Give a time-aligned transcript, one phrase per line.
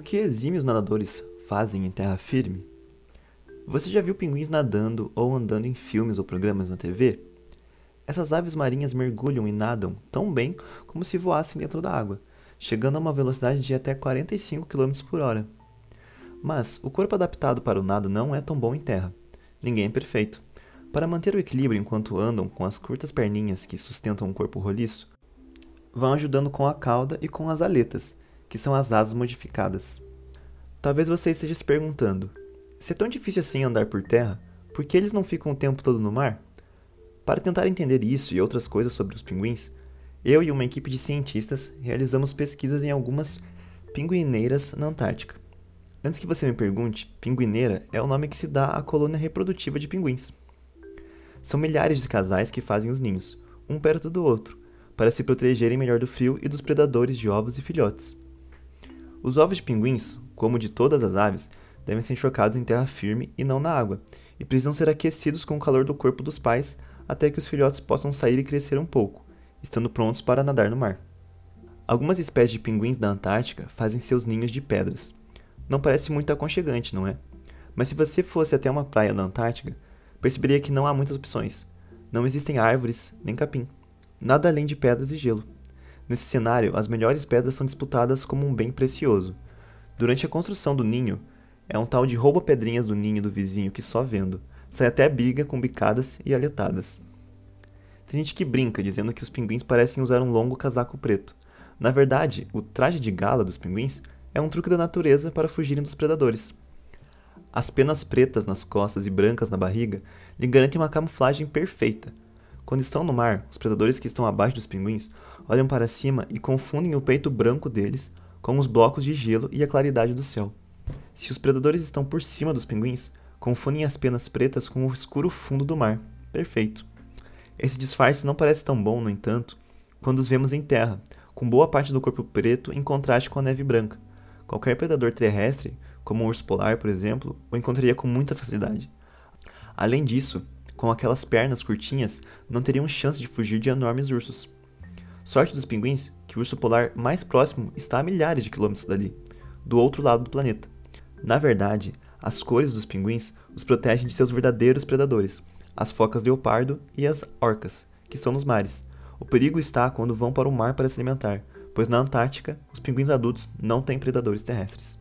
[0.00, 2.66] que exímios nadadores fazem em terra firme?
[3.66, 7.20] Você já viu pinguins nadando ou andando em filmes ou programas na TV?
[8.06, 10.56] Essas aves marinhas mergulham e nadam tão bem
[10.86, 12.20] como se voassem dentro da água,
[12.58, 15.46] chegando a uma velocidade de até 45 km por hora.
[16.42, 19.14] Mas o corpo adaptado para o nado não é tão bom em terra.
[19.62, 20.42] Ninguém é perfeito.
[20.90, 25.10] Para manter o equilíbrio enquanto andam com as curtas perninhas que sustentam o corpo roliço,
[25.92, 28.14] vão ajudando com a cauda e com as aletas,
[28.52, 29.98] que são as asas modificadas.
[30.82, 32.28] Talvez você esteja se perguntando:
[32.78, 34.38] se é tão difícil assim andar por terra,
[34.74, 36.38] por que eles não ficam o tempo todo no mar?
[37.24, 39.72] Para tentar entender isso e outras coisas sobre os pinguins,
[40.22, 43.40] eu e uma equipe de cientistas realizamos pesquisas em algumas
[43.94, 45.36] pinguineiras na Antártica.
[46.04, 49.78] Antes que você me pergunte, pinguineira é o nome que se dá à colônia reprodutiva
[49.78, 50.30] de pinguins.
[51.42, 54.58] São milhares de casais que fazem os ninhos, um perto do outro,
[54.94, 58.20] para se protegerem melhor do frio e dos predadores de ovos e filhotes.
[59.22, 61.48] Os ovos de pinguins, como de todas as aves,
[61.86, 64.02] devem ser chocados em terra firme e não na água,
[64.38, 66.76] e precisam ser aquecidos com o calor do corpo dos pais
[67.08, 69.24] até que os filhotes possam sair e crescer um pouco,
[69.62, 71.00] estando prontos para nadar no mar.
[71.86, 75.14] Algumas espécies de pinguins da Antártica fazem seus ninhos de pedras.
[75.68, 77.16] Não parece muito aconchegante, não é?
[77.76, 79.76] Mas se você fosse até uma praia na Antártica,
[80.20, 81.66] perceberia que não há muitas opções.
[82.10, 83.68] Não existem árvores nem capim.
[84.20, 85.44] Nada além de pedras e gelo.
[86.08, 89.34] Nesse cenário, as melhores pedras são disputadas como um bem precioso.
[89.96, 91.20] Durante a construção do ninho,
[91.68, 94.40] é um tal de rouba pedrinhas do ninho do vizinho que só vendo.
[94.70, 97.00] Sai até briga com bicadas e aletadas.
[98.06, 101.34] Tem gente que brinca dizendo que os pinguins parecem usar um longo casaco preto.
[101.78, 104.02] Na verdade, o traje de gala dos pinguins
[104.34, 106.54] é um truque da natureza para fugirem dos predadores.
[107.52, 110.02] As penas pretas nas costas e brancas na barriga
[110.38, 112.12] lhe garantem uma camuflagem perfeita.
[112.64, 115.10] Quando estão no mar, os predadores que estão abaixo dos pinguins
[115.48, 118.10] olham para cima e confundem o peito branco deles
[118.40, 120.52] com os blocos de gelo e a claridade do céu.
[121.14, 125.28] Se os predadores estão por cima dos pinguins, confundem as penas pretas com o escuro
[125.28, 126.00] fundo do mar.
[126.32, 126.86] Perfeito.
[127.58, 129.56] Esse disfarce não parece tão bom, no entanto,
[130.00, 131.00] quando os vemos em terra,
[131.34, 133.98] com boa parte do corpo preto em contraste com a neve branca.
[134.46, 138.90] Qualquer predador terrestre, como um urso polar, por exemplo, o encontraria com muita facilidade.
[139.76, 140.44] Além disso,
[140.82, 142.20] com aquelas pernas curtinhas,
[142.50, 144.48] não teriam chance de fugir de enormes ursos.
[145.22, 149.16] Sorte dos pinguins que o urso polar mais próximo está a milhares de quilômetros dali,
[149.64, 150.68] do outro lado do planeta.
[151.22, 155.40] Na verdade, as cores dos pinguins os protegem de seus verdadeiros predadores,
[155.76, 158.82] as focas leopardo e as orcas, que são nos mares.
[159.20, 162.80] O perigo está quando vão para o mar para se alimentar, pois na Antártica os
[162.80, 164.98] pinguins adultos não têm predadores terrestres.